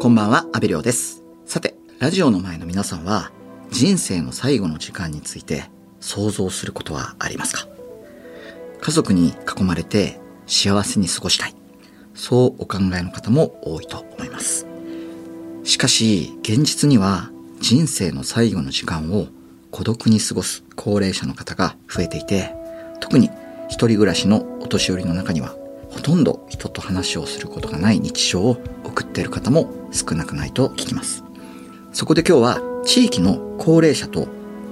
[0.00, 1.24] こんばんは、阿部亮です。
[1.44, 3.32] さて、ラジオの前の皆さんは、
[3.72, 5.64] 人生の最後の時間について
[5.98, 7.66] 想像することはありますか？
[8.80, 11.54] 家族に囲まれて幸せに過ごしたい。
[12.14, 14.68] そうお考えの方も多いと思います。
[15.64, 19.26] しかし、現実には人生の最後の時間を
[19.72, 22.54] 孤独に過ごす高齢者の方が増えていて、
[23.00, 23.30] 特に
[23.68, 25.56] 一人暮らしのお年寄りの中には、
[25.90, 28.58] ほとんど人と話をすることがない日常を
[28.98, 31.22] 送っている方も少なくないと聞きます。
[31.92, 34.26] そこで今日は地域の高齢者と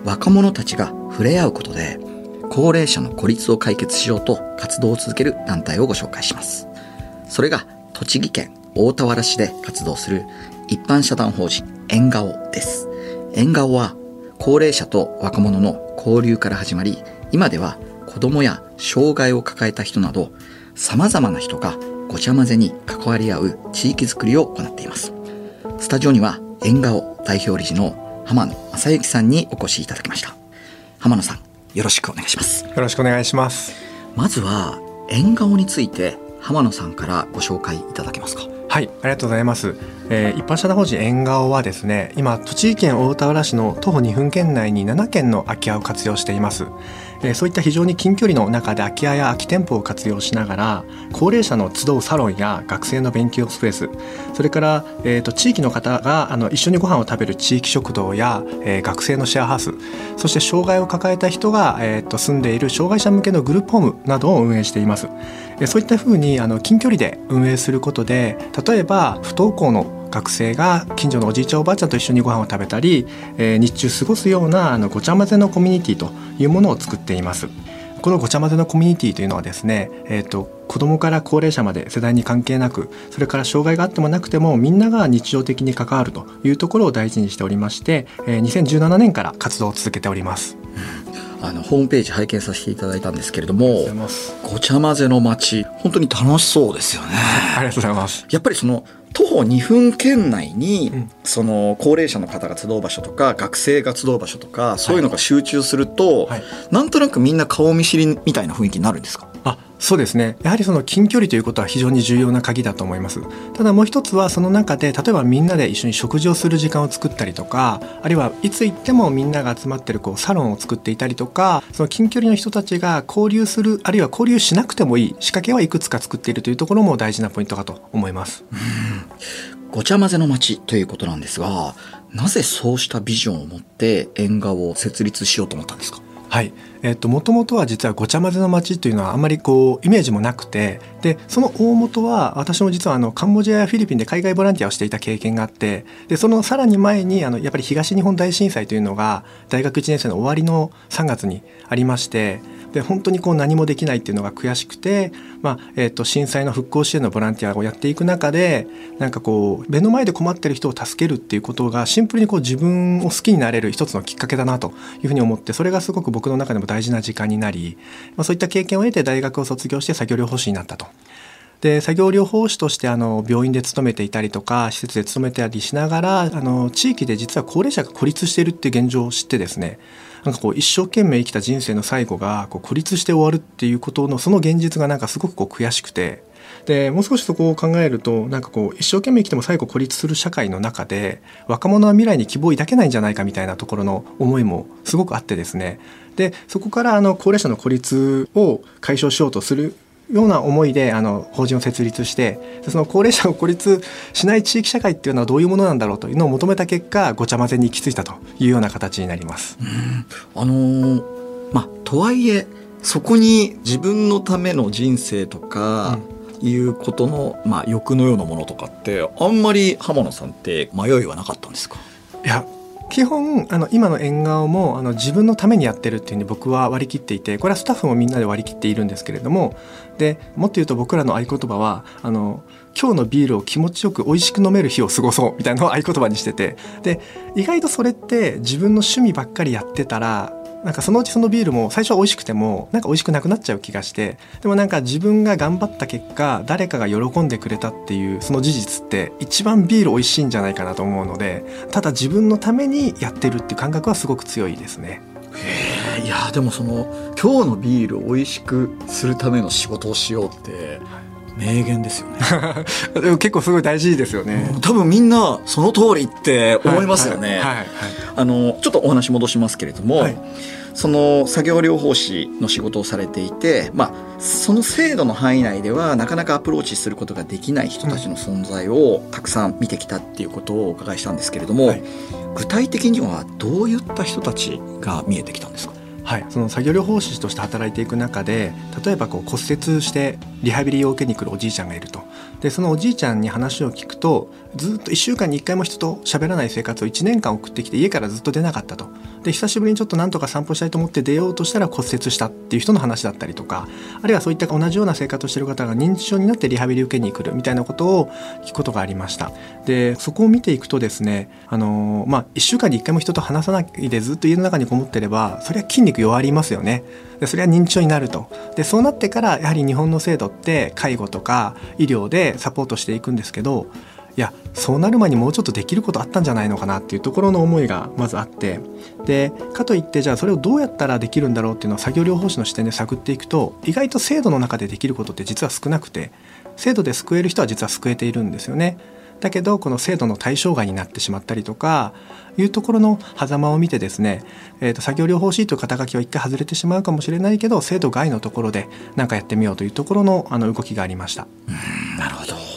[0.04, 2.00] 若者たちが触れ合うことで、
[2.50, 6.66] 高齢者の孤立を解決しようと活動を続ける団体をご紹介します。
[7.28, 10.24] それが栃木県大田原市で活動する
[10.68, 12.88] 一般社団法人縁顔です。
[13.32, 13.94] 縁顔は
[14.38, 16.98] 高齢者と若者の交流から始まり、
[17.30, 20.32] 今では子供や障害を抱えた人など
[20.74, 21.76] 様々な人が
[22.08, 25.12] ごちゃ混ぜに関わり合う地域づくりを行っています。
[25.78, 30.34] スタジオには縁顔代表理事の浜野正幸さんにお越しいただきました。
[30.98, 31.40] 浜野さん、
[31.74, 32.64] よろしくお願いします。
[32.64, 33.74] よろしくお願いします。
[34.14, 38.42] まずは縁顔について浜野さんからご紹介いただけますか。
[38.68, 39.74] はい、ありがとうございます。
[40.10, 46.66] えー一般社団法人縁側はですね、今栃木県大田原市の徒歩2分圏内に7軒の空き家を活用しています。
[47.22, 53.88] えそういった非常に近距離の中で空き家や空き店舗を活用しながら高齢者の集うサロンや学生の勉強スペース
[54.34, 59.74] それから、えー、と地域の方があの一緒にご飯を食べる地域食堂や、えー学生のシェアハウス
[60.16, 65.08] そして障害を抱えた人が、えー、と住んでいる障害者向けのグループホームなどを運営しています。
[65.60, 68.36] えそういったふうにあの近距離で運営することで
[68.66, 73.06] 例えば不登校の学生が近所のおじいちゃんおばあちゃんと一緒にご飯を食べたり、
[73.36, 77.48] えー日中過ごすようなあのごちゃ混ぜのコミュニティというものを作っています。
[78.00, 90.56] このごちゃ混ぜのコミュニティというのはですね、えー、と子供から高齢者まで世代に関係なくそれから障害があってもなくてもみんなが日常的に関わるというところを大事にしておりまして、えー2017年から活動を続けております。
[91.42, 93.86] あのホームページ拝見させていただいたんですけれども。
[94.42, 97.08] ごちゃ混ぜの街、本当に楽しそうですよね。
[97.56, 98.26] ありがとうございます。
[98.30, 109.28] やっぱりその徒歩2分圏内に、うんその高齢者の方が集う場所とか学生が集う場所とかそういうのが集中すると、はいなんとなくみんな顔見知りみたいな雰囲気になるんですか？
[109.44, 110.36] あそうですね。
[110.42, 113.20] やはりその近距離ということは非常に重要な鍵だと思います。
[113.52, 128.44] ただもう一つはその中で例えばみんなで一緒に食事をする時間を作ったりとかあるいはいつ行ってもみんなが集まってるこうサロンを作っていたりとかその近距離の人たちが交流するあるいは交流しなくてもいい仕掛けはいくつか作っているというところも大事なポイントかと思います。
[129.70, 131.74] ごちゃ混ぜの街ということなんですが
[132.12, 136.00] なぜそうしたビジョンを持って縁側を設立しようと思ったんですか？
[136.36, 136.52] はい、
[136.82, 152.42] えっともともとは実はごちゃ混ぜの街というのはあんまりこうイメージもなくてでその大元は私も実はあのカンボジアやフィリピンで海外ボランティアをしていた経験があってでそのさらに前にあのやっぱり東日本大震災というのが大学1年生の終わりの3月にありまして
[152.76, 155.10] で本当にこう何もできないっていうのが悔しくて、
[155.40, 158.66] まあえっと震災の復興支援のボランティアをやっていく中で
[158.98, 167.78] なんかこう目の前で困ってる人を助けるっていうことがシンプルにこう自分を好きになれる一つのきっかけだなというふうに思ってそれがすごく僕の中でも大事な時間になり、
[168.14, 170.86] まあ、そういった経験を得て大学を卒業して作業療法士になったと。
[171.60, 179.78] で作業療法士としてあの病院で勤めていたりとか施設で勤めてたりしながらあの地域で実は高齢者が孤立しているっていう現状を知ってですね
[180.24, 186.24] なんかこう一生懸命生きた人生の最後がこう孤立して終わるっていうことのその現実がなんかすごくこう悔しくて
[186.64, 195.78] でもう少しそこを考えるとなんかこう一生懸命生きても最後孤立する社会の中で若者は未来に希望を抱けないんじゃないかみたいなところの思いもすごくあってですね。
[196.16, 199.76] でそこからあの高齢者の孤立を解消しようとする
[200.12, 209.58] ような思いであの法人を設立してでその高齢者を孤立しない地域社会っていうのはどういうものなんだろうというのを求めた結果ごちゃ混ぜに行き着いたというような形になります。
[210.34, 211.02] あのー
[211.52, 212.46] まあとはいえ
[212.82, 215.98] そこに自分のための人生とか、
[216.42, 221.78] いうことの、まあ、欲のようなものとかってあんまり浜野さんって迷いはなかったんですか？
[222.24, 222.44] いや
[222.88, 229.56] 基本あの今の縁側もあの自分のためにやってるっていうふうに僕は割り切っていてこれはスタッフもみんなで割り切っているんですけれども
[229.98, 232.42] でもっと言うと僕らの合言葉はあの
[232.80, 237.00] 今日のビールを気持ちよく美味しく飲める日を過ごそうみたいなのを合言葉にしててで
[237.34, 240.32] 意外とそれって自分の趣味ばっかりやってたら
[240.66, 255.00] なんかそのうちそのビールも最初は美味しくてもなんか美味しくなくなっちゃう気がしてでもなんか自分が頑張った結果誰かが喜んでくれたっていうその事実って一番ビール美味しいんじゃないかなと思うのでただ自分のためにやってるっていう感覚はすごく強いですね。
[256.04, 256.86] いやでもその
[257.20, 260.80] 今日のビールを美味しくするための仕事をしようって
[261.36, 262.18] 名言ですよね。
[262.94, 264.52] で も結構すごい大事ですよね。
[264.62, 267.66] 多分みんなその通りって思いますよね、はいはいはい。
[268.16, 270.16] あのちょっとお話戻しますけれども、はい
[270.76, 281.82] その作業療法士の仕事をされていて、まあ、その制度の範囲内ではなかなかアプローチすることができない人たちの存在をたくさん見てきたっていうことをお伺いしたんですけれども、はい。
[282.34, 285.74] 具体的にはどういった人たちが見えてきたんですか？
[286.04, 288.52] はい、その作業療法士として働いていく中で
[288.84, 292.04] 例えばこう骨折してリハビリを受けに来るおじいちゃんがいると。
[292.40, 298.88] でそのおじいちゃんに話を聞くとずっと1週間に1回も人と喋らない生活を1年間送ってきて家からずっと出なかったと。
[299.22, 303.66] で久しぶりにちょっとなんとか散歩したいと思って出ようとしたら骨折したっていう人の話だったりとか
[304.00, 308.12] あるいはそういった同じような生活をしてる方が認知症になってリハビリ受けに来るみたいなことを
[308.44, 309.32] 聞くことがありました。
[309.64, 316.84] でそこを見ていくとですねあのまあ1週間に1回も人と話さないでずっと家の中にこもってればそれは筋肉弱りますよね。
[317.18, 318.28] でそれは認知症になると。
[318.54, 323.66] でそうなってからやはり日本の制度って介護とか医療でサポートしていくんですけど
[324.16, 328.60] いやそうなる前にもうちょっとできることあったんじゃないのかなっていうところの思いがまずあって
[329.04, 336.10] でかといってじゃあそれをどうやったらできるんだろうっていうのを作業療法士の視点で探っていくと意外と制度の中でできることって実は少なくて
[336.56, 338.78] 制度で救える人は実は救えているんですよね。
[339.20, 341.94] だけどこの制度の対象外になってしまったりとか
[342.36, 344.22] いうところの狭間を見てですね、
[344.60, 351.26] えー、と作業療法士という肩書きは一回外れてしまうかもしれないけど制度外のところで何かやってみようというところのあの動きがありました。
[351.98, 352.55] なるほど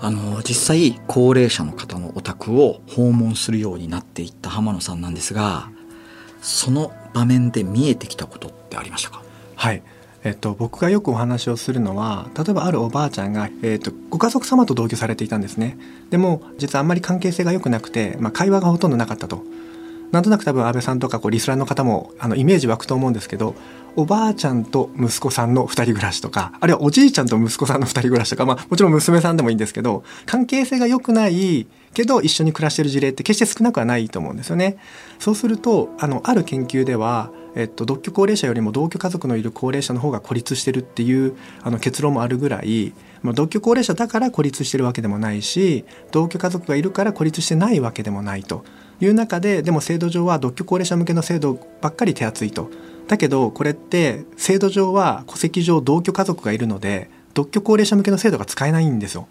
[0.00, 5.68] あの実際高齢者の方のお宅を訪問するようになっていった浜野さんなんですが
[6.40, 9.22] その場面で見えてきたことってありましたか？
[9.56, 9.82] はい。
[10.24, 15.78] えっと、僕がよくお話をするのは例えばあるおばあちゃんが、えっと、ご家族様と同居されていたんですね。
[16.10, 19.44] でも実はあんまり関係性が良くなくて、まあ、会話がほとんどなかったと。
[20.10, 23.54] なんとなく多分安倍さんとかこうリスラーの方もあのイメージ湧くと思うんですけど
[23.96, 34.76] おばあちゃんと息子さんの2人暮らしとかあるいはおじいちゃんと息子さんの2人暮らしとか、まあ、もちろん娘さんでもいいんですけど関係性が良くないけど一緒に暮らしてる事例って決して少なくはないと思うんですよね。
[35.18, 48.64] そうするとあのある研究ではえっと、独居高齢者よりも同居家族のいる高齢者の方が孤立してるっていうあの結論もあるぐらい、まあ、同居高齢者だから孤立してるわけでもないし同居家族がいるから孤立してないわけでもないと
[49.00, 52.70] いう中ででも制度上は独居高齢者向けの制度ばっかり手厚いと。
[53.06, 59.28] だけどこれって制度上は戸籍上同居家族がいるので独居高齢者向けの制度が使えないんですよ。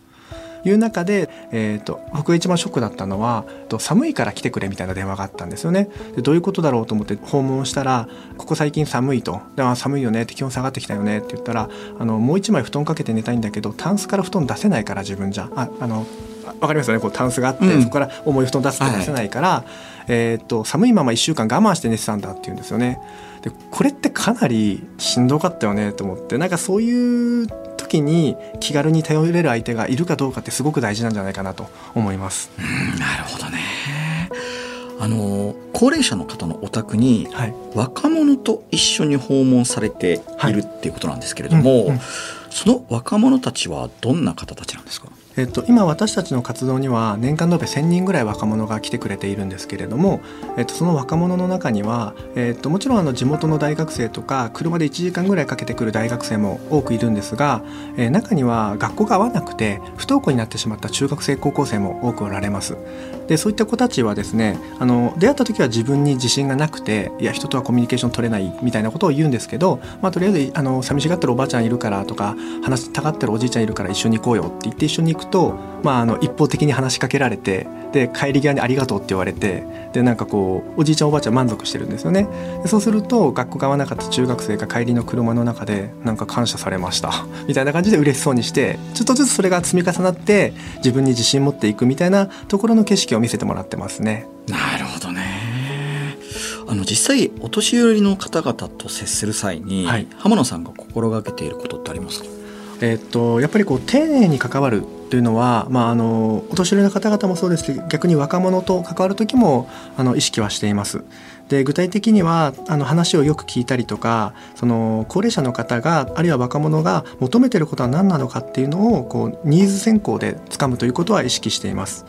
[0.64, 3.46] いう中で、えーと、僕が一番ショックだったのは
[3.80, 5.90] 寒いから来てくれみたいな電話があったんですよね。
[6.16, 8.08] でどういうことだろうと思って訪問したら
[8.38, 11.20] 「ここ最近寒いと」で「寒いよね」って気温下がってきたよね。
[11.20, 11.70] って言ったら
[12.00, 16.06] あの「もう一枚布団かけて寝たいんだけどタンスから布団出せないから自分じゃ」ああの
[16.60, 17.02] わかりますよね？
[17.02, 19.72] こうタンスがあって、うん、そこから重い布団出すって出せないから、はい、
[20.08, 23.00] えーと、寒いまま1週間我慢して寝てたんだって言うんですよね。
[23.42, 32.50] でこれってかなりしんどかったよねと思ってなんかそういう時に気軽に頼れる相手がいるかどうかってすごく大事なんじゃないかなと思います。
[32.58, 33.60] うんなるほどね。
[35.00, 37.28] あの高齢者の方のお宅に、
[37.76, 42.00] 若者と一緒に訪問されているっていうことなんですけれども、はいうんうん、
[42.50, 45.08] その若者たちはどんな方たちなんですか？
[45.38, 50.20] えっと、今私たちの活動には年間延べ1,000人ぐらい若者が来てくれているんですけれども、
[50.58, 57.64] えっと、その若者の中には、えっと、もちろんあの地元の大学生とか車で1時間ぐらいかけてくる大学生も多くいるんですが、
[57.98, 62.76] えー、中には学校が合わなくて不登校になってしまった中学生高校生も多くおられます。
[63.28, 82.28] でそういった子たちはですねあの出会った時は自分に自信がなくていや人とはコミュニケーション取れないみたいなことを言うんですけど、まあ、とりあえずあの寂しがってるおばあちゃんいるからとか話したがってるおじいちゃんいるから一緒に行こうよって言って一緒に行くくと、まあ、あの一方的に話しかけられてで帰り際に「ありがとう」って言われてでなんかこうおじいちゃんおばあちゃん満足してるんですよね。
[82.64, 87.12] でそうすると学校が合わなかった中学生が帰りの車の中でなんか感謝されました。
[87.48, 94.28] みたいな感じで嬉しそうにしてちょっとずつそれが積み重なって自分に自信持っていくみたいなところの景色を見せてもらってますね。
[94.48, 95.26] なるほどね。
[96.70, 102.26] あの実際お年寄りの方々と接する際に、はい、浜野さんが心がけていることってありますか？
[102.82, 111.04] えっとやっぱりこう丁寧に関わるというのは、まあ、あのお年寄りの方々もそうですし逆に若者と関わる時もあの意識はしています。
[111.48, 122.06] で具体的にはあの話をよく聞いたりとかその高齢者の方があるいは若者が求めていることは何なのかっていうのをこうニーズ選考でつかむということは意識しています。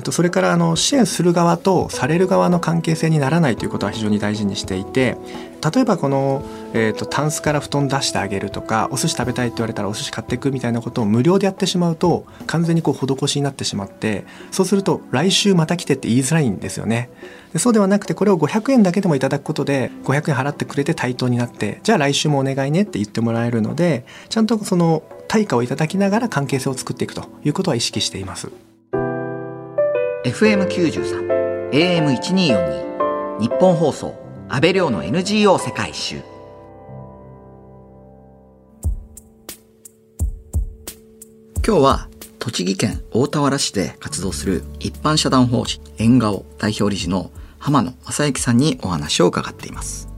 [0.00, 5.16] っと、それからあの支援する側とされる側の関係性にならないということは非常に大事にしていて
[5.72, 17.08] 例えばこの、えーと、タンスから布団出してあげるとかお寿司食べたいって言われたらお寿司買っていくみたいなことを無料でやってしまうと完全にこう施しになってしまってそうすると来週また来てって言いづらいんですよね。
[17.56, 28.73] そうではなくてこれを500円だけでもいただくことで500円払ってくれて対等になってじゃあ来週もお願いねって言ってもらえるのでちゃんとその対価をいただきながら関係性を作っていくということは意識しています。
[30.24, 34.14] FM93 AM1242 日本放送
[34.48, 36.22] 安倍亮の NGO 世界一周。
[41.66, 50.08] 今日は栃木県大田原市で活動する一般社団法人縁顔代表理事の浜野正幸さんにお話を伺っています。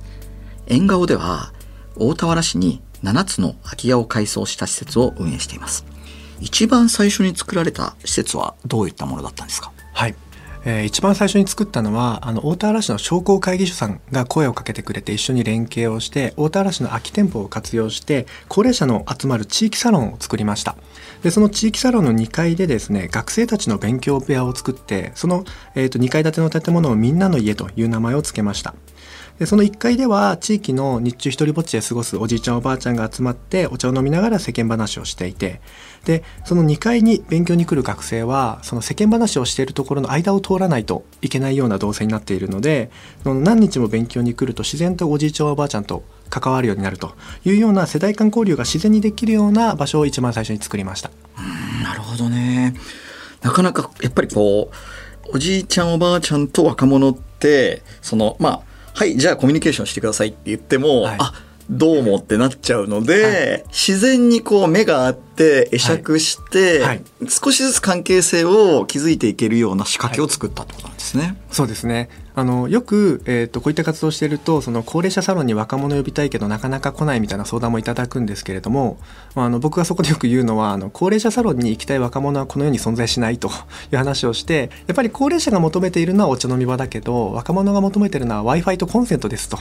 [0.68, 1.52] 縁顔では
[1.96, 5.84] 大田原市に7つの空き家を改装した施設を運営しています。
[6.40, 9.72] 一番最初に作られた施設はどういったものだったんですか？
[9.96, 10.14] はい。
[10.66, 20.76] えー、一番最初に作ったのはあの大田原市の商工会議所さんが声をかけてくれて一緒に連携をして大田原市の空き店舗を活用して高齢者の集まる地域サロンを作りました。
[21.22, 28.74] でその地域サロンの2階でですね学生たちの勉強部屋を作ってその、えーと、2階建ての建物をみんなの家という名前を付けました。
[29.38, 35.60] でその1階では地域の日中一人ぼっちで過ごすおじいちゃんおばあちゃんが集まってお茶を飲みながら世間話をしていて
[36.04, 42.90] でその2階に勉強に来る学生はその世間話をしているところの間を通らないといけないような動線になっているので
[43.24, 47.14] その何日も勉強に来ると自然とおじいちゃんおばあちゃんと関わるようになると
[47.44, 51.10] いうような世代間交流が自然にできるような場所を一番最初に作りました。
[51.38, 52.74] うんなるほどね
[53.42, 58.65] なかなかやっぱりこうおじいちゃんおばあちゃんと若者ってそのまあ
[58.96, 61.34] はいじゃあコミュニケーションしてくださいって言っても、はい、あ
[61.68, 65.25] どうもってなっちゃうので、はい、自然にこう目があって
[65.70, 71.36] 会釈して、はいはい、少しずつ関係性を築いていけるような仕掛けを作ったってことなんですね。
[71.50, 78.98] そうですねあのよく、えーと、こういった活動をしているとその高齢者サロンに若者呼びたいけどなかなか来ないみたいな相談もいただくんですけれども、
[79.34, 83.50] まあ、あの僕がそこでよく言うのはあの高齢者サロンに行きたい若者はこの世に存在しないとい
[83.92, 89.58] う話をしてやっぱり高齢者が求めているのはお茶飲み場だけど若者が求めているのは w i f i とコンセントですと。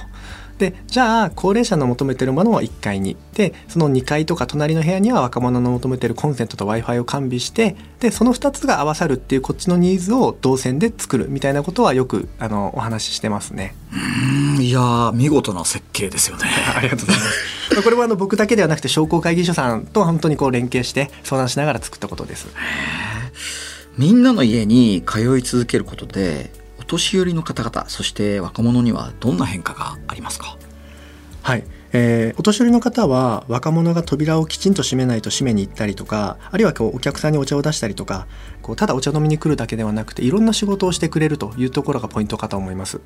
[0.57, 13.75] でじゃあ高齢者の求めてるものを1階にでその2階とか隣の部屋には若者の求めてるコンセントと w i f i を完備してでその2つが合わさるっていうこっちのニーズを動線で作るみたいなことはよくあのお話ししてますね。
[13.93, 16.43] うんいや見事な設計ですよね。
[16.75, 17.81] ありがとうございます。
[17.83, 22.47] これはあの僕だけではなくて商工会議所さんと本当にこう連携して相談しながら作ったことです。
[23.97, 26.51] みんなの家に通い続けることで
[26.87, 30.57] 年寄りの方々そして若者にはどんな変化がありますか？
[31.43, 31.63] はい
[31.97, 38.27] えー、お年寄りの方は若者が扉をきちんと閉めないと閉めに行ったりとかあるいはこうお客さんにお茶を出したりとか
[38.61, 42.99] こうただお茶飲みに来るだけではなくていろんな仕事をしてくれるというところがポイントかと思います。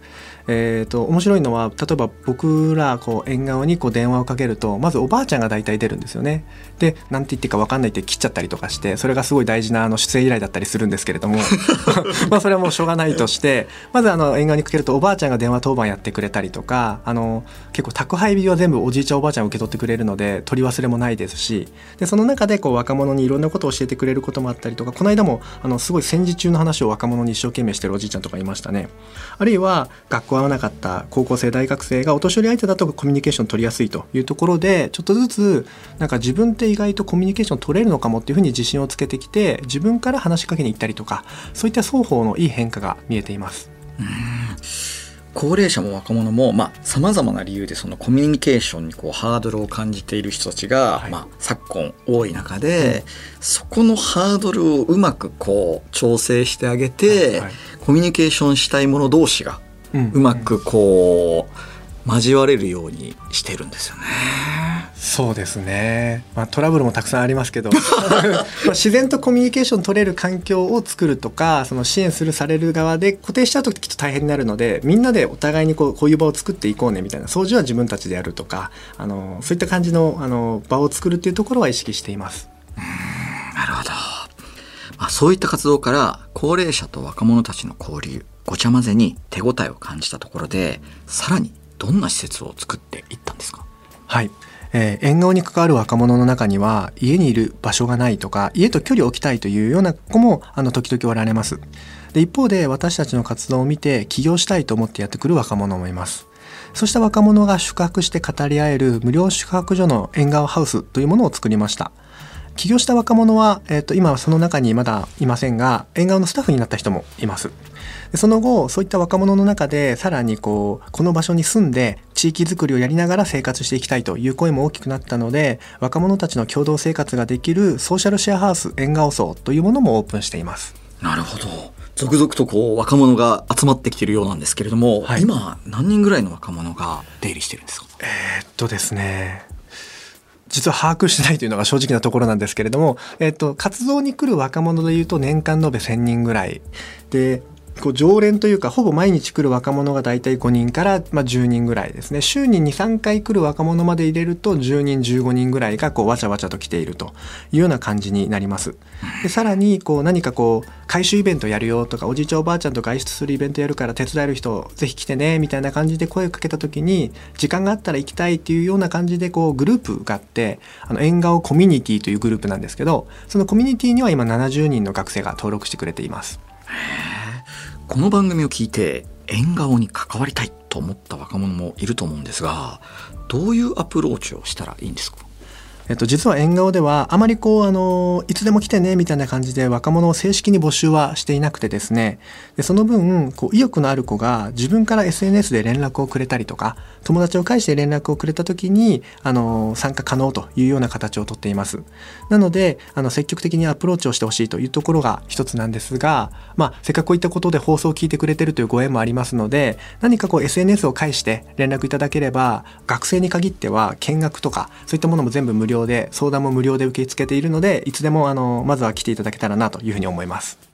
[0.48, 6.46] えーと、面白いのは例えば僕らこう縁側にこう電話をかけるとまずおばあちゃんが大体出るんですよね。
[6.79, 11.39] で何て言っていいか分かんないって切っちゃったりとかしてそれがすごい大事なあの出演依頼だったりするんですけれども
[12.31, 17.43] まあそれはもうしょうがないとしてまずあの縁側にかけるとおばあちゃんが電話当番やってくれたりとかあの
[17.74, 21.67] 結構宅配便は全部おじいちゃんおばあちゃん受け取ってくれるので取り忘れもないですし
[21.98, 28.89] でその中でこう若者にいろんなことを教えてくれることもあったりとかこの間もあのすごい戦時中の話を若者に一生懸命してるおじいちゃんとかいましたね
[29.38, 35.67] あるいは学校合わなかった高校生大学生がお年寄り相手だとコミュニケーション取りやすいというところでちょっとずつ
[35.98, 44.98] なんか自分って意外とコミュニケーション取れるのかもっていうふうに自信をつけてきて自分から話しかけに行ったりとかそういった双方のいい変化が見えています。
[45.33, 53.03] うん高齢者も若者もさまざ、まな理由でそのコミュニケーションにこうハードルを感じている人たちが、はい、まあ、昨今多い中で、
[53.38, 57.51] うん、そこのハードルをうまくこう調整してあげて、はいはい、
[57.86, 59.62] コミュニケーションしたい者同士が
[59.93, 61.78] うまくこう、
[62.13, 64.01] 交われるようにしてるんですよね。
[64.95, 67.69] そうですね、まあ、トラブルもたくさんありますけど
[68.65, 82.49] ま自然とコミュニケーション取れる環境を作るとかその支援するされる側で固定しちゃうときっと大変になるのでみんなでお互いにこうこういう場を作っていこうねみたいな掃除は自分たちでやるとかあのそういった感じのあの場を作るっていうところは意識しています。
[83.55, 83.89] なるほど、
[84.97, 93.65] まあ、そういった活動から高齢者と若者たちの交流ごちゃ混ぜに手応えを感じたところでさらにどんな施設を作っていったんですか？
[94.05, 94.29] はい。
[94.71, 101.59] えー、縁側に関わる若者の中には家にいる場所がないとか家と距離を置きたいというような子もあの時々おられます。
[102.13, 106.27] で一方で私たちの活動を見て起業したいと思ってやってくる若者もいます。
[106.75, 111.91] そうした若者が宿泊して語り合える無料宿泊所の縁側ハウスというものを作りました。
[112.59, 117.51] 起業した若者は、えー、と今はその中にまだいませんが縁側のスタッフになった人もいます。
[118.11, 130.75] でその後そういった若者の中でさらにこうこの場所に住んで地域づくりをやりながら生活していきたいという声も大きくなったので若者たちの共同生活ができるソーシャルシェアハウス縁側層というものもオープンしています。
[131.01, 131.45] なるほど。
[131.95, 137.87] 続々とこう若者が集まってきているようなんですけれども、はい、今何人ぐらいの若者が出入りしてるんですか？
[138.01, 139.45] えー、っとですね
[140.49, 146.61] 実は把握してないというのが正直なところなんですけれども、えっと、活動に来る若者でいうと年間延べ1000人ぐらい。
[147.09, 147.41] で
[147.79, 157.13] こう常連というかほぼ毎日来る若者が大体5人から、まあ、10人ぐらいですね週に23回来る若者まで入れると10人15人ぐらいがこうわちゃわちゃと来ていると
[157.51, 158.75] いうような感じになります
[159.24, 176.39] でさらにこう何かこう回収イベントやるよとかおじいちゃんおばあちゃんと外出するイベントやるから手伝える人ぜひ来てねみたいな感じで声をかけた時に時間があったら行きたいっていうような感じでこうグループがあってあの縁側コミュニティというグループなんですけどそのコミュニティには今70人の学生が登録してくれています。
[177.89, 182.81] この番組を聞いて縁側に関わりたいと思った若者もいると思うんですが
[183.27, 185.17] どういうアプローチをしたらいいんですか？
[185.89, 192.19] えっと、実は縁側ではあまりこうあのいつでも来てねみたいな感じで若者を正式に募集はしていなくてですね。
[192.55, 201.81] でその分こう意欲のある子が自分から SNS で連絡をくれたりとか友達を介して連絡をくれた時にあの参加可能というような形をとっています。
[202.29, 220.69] なのであの積極的にアプローチをしてほしいというところが一つなんですが、まあ、せっかくこういったことで放送を聞いてくれてるというご縁もありますので何かこう SNS を介して連絡いただければ学生に限っては見学とかそういったものも全部無料で相談も無料で受け付けているのでいつでもあのまずは来ていただけたらなというふうに思います。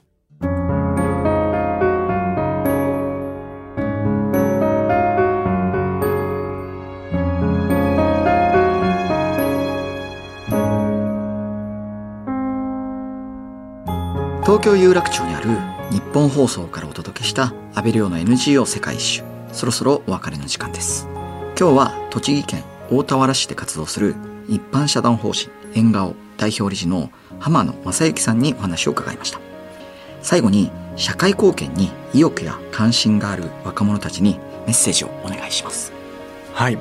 [14.46, 15.50] 東京有楽町にある
[15.92, 21.08] 日本放送からお届けした安倍亮の NGO 世界一周そろそろお別れの時間です
[21.60, 24.16] 今日は栃木県大田原市で活動する
[24.48, 29.40] 一般社団法人縁側代表理事の浜野正幸さんにお話を伺いました。
[30.22, 35.92] 最後に社会貢献に意欲や関心がある若者たちにメッセージをお願いします。
[36.54, 36.78] はい。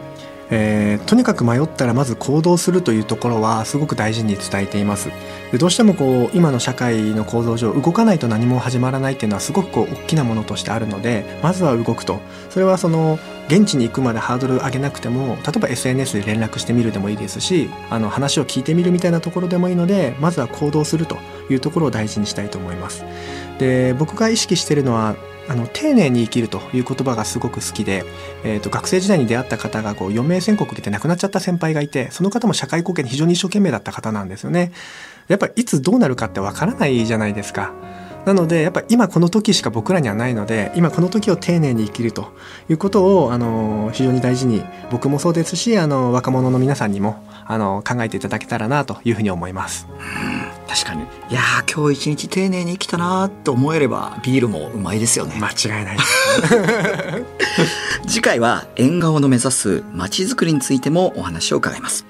[0.56, 5.10] えー、とにかく迷ったらまず行動するというところはすごく大事に伝えています。
[5.50, 12.20] でどうしてもこう今の社会の構造上動かないと何も始まらないっていうのはすごくこう大きなものとしてあるのでまずは動くと。
[12.50, 21.18] それはその現地に行くまでハードル上げなくても例えば SNS で連絡してみるでもいいですしあの話を聞いてみるみたいなところでもいいのでまずは行動すると
[21.50, 23.04] いうところを大事にしたいと思います。
[23.58, 25.16] で僕が意識してるのは
[25.48, 28.04] あの丁寧に生きるという言葉がすごく好きで、
[28.44, 34.72] えーと、学生時代に出会った方がこう余命宣告出て亡くなっちゃった先輩がいてその方も社会貢献に非常に一生懸命だった方なんですよね。
[35.28, 37.72] やっぱりいつどうなるかってわからないじゃないですか。
[38.24, 42.32] なのでやっぱ今この時しか僕らにはないので今この時を丁寧に生きると
[42.70, 49.86] いうことをあの非常に大事に僕もそうですしあの若者の皆さんにもあの考えていただけたらなというふうに思います。
[50.68, 51.02] 確かに。
[51.02, 51.40] いや
[51.72, 55.34] 今日一日丁寧に生きたなと思えればビールもうまいですよね。
[55.38, 55.96] 間違いない
[58.06, 62.06] 次回は縁側の目指す街づくりについてもお話を伺います。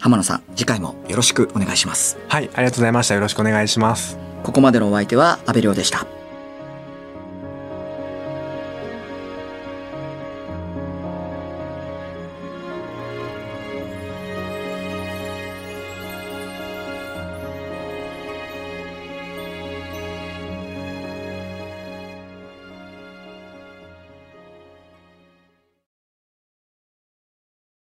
[0.00, 2.18] 浜野さん次回もよろしくお願いします。
[2.28, 3.14] はいありがとうございました。
[3.14, 4.18] よろしくお願いします。
[4.42, 6.06] ここまでのお相手は阿部亮でした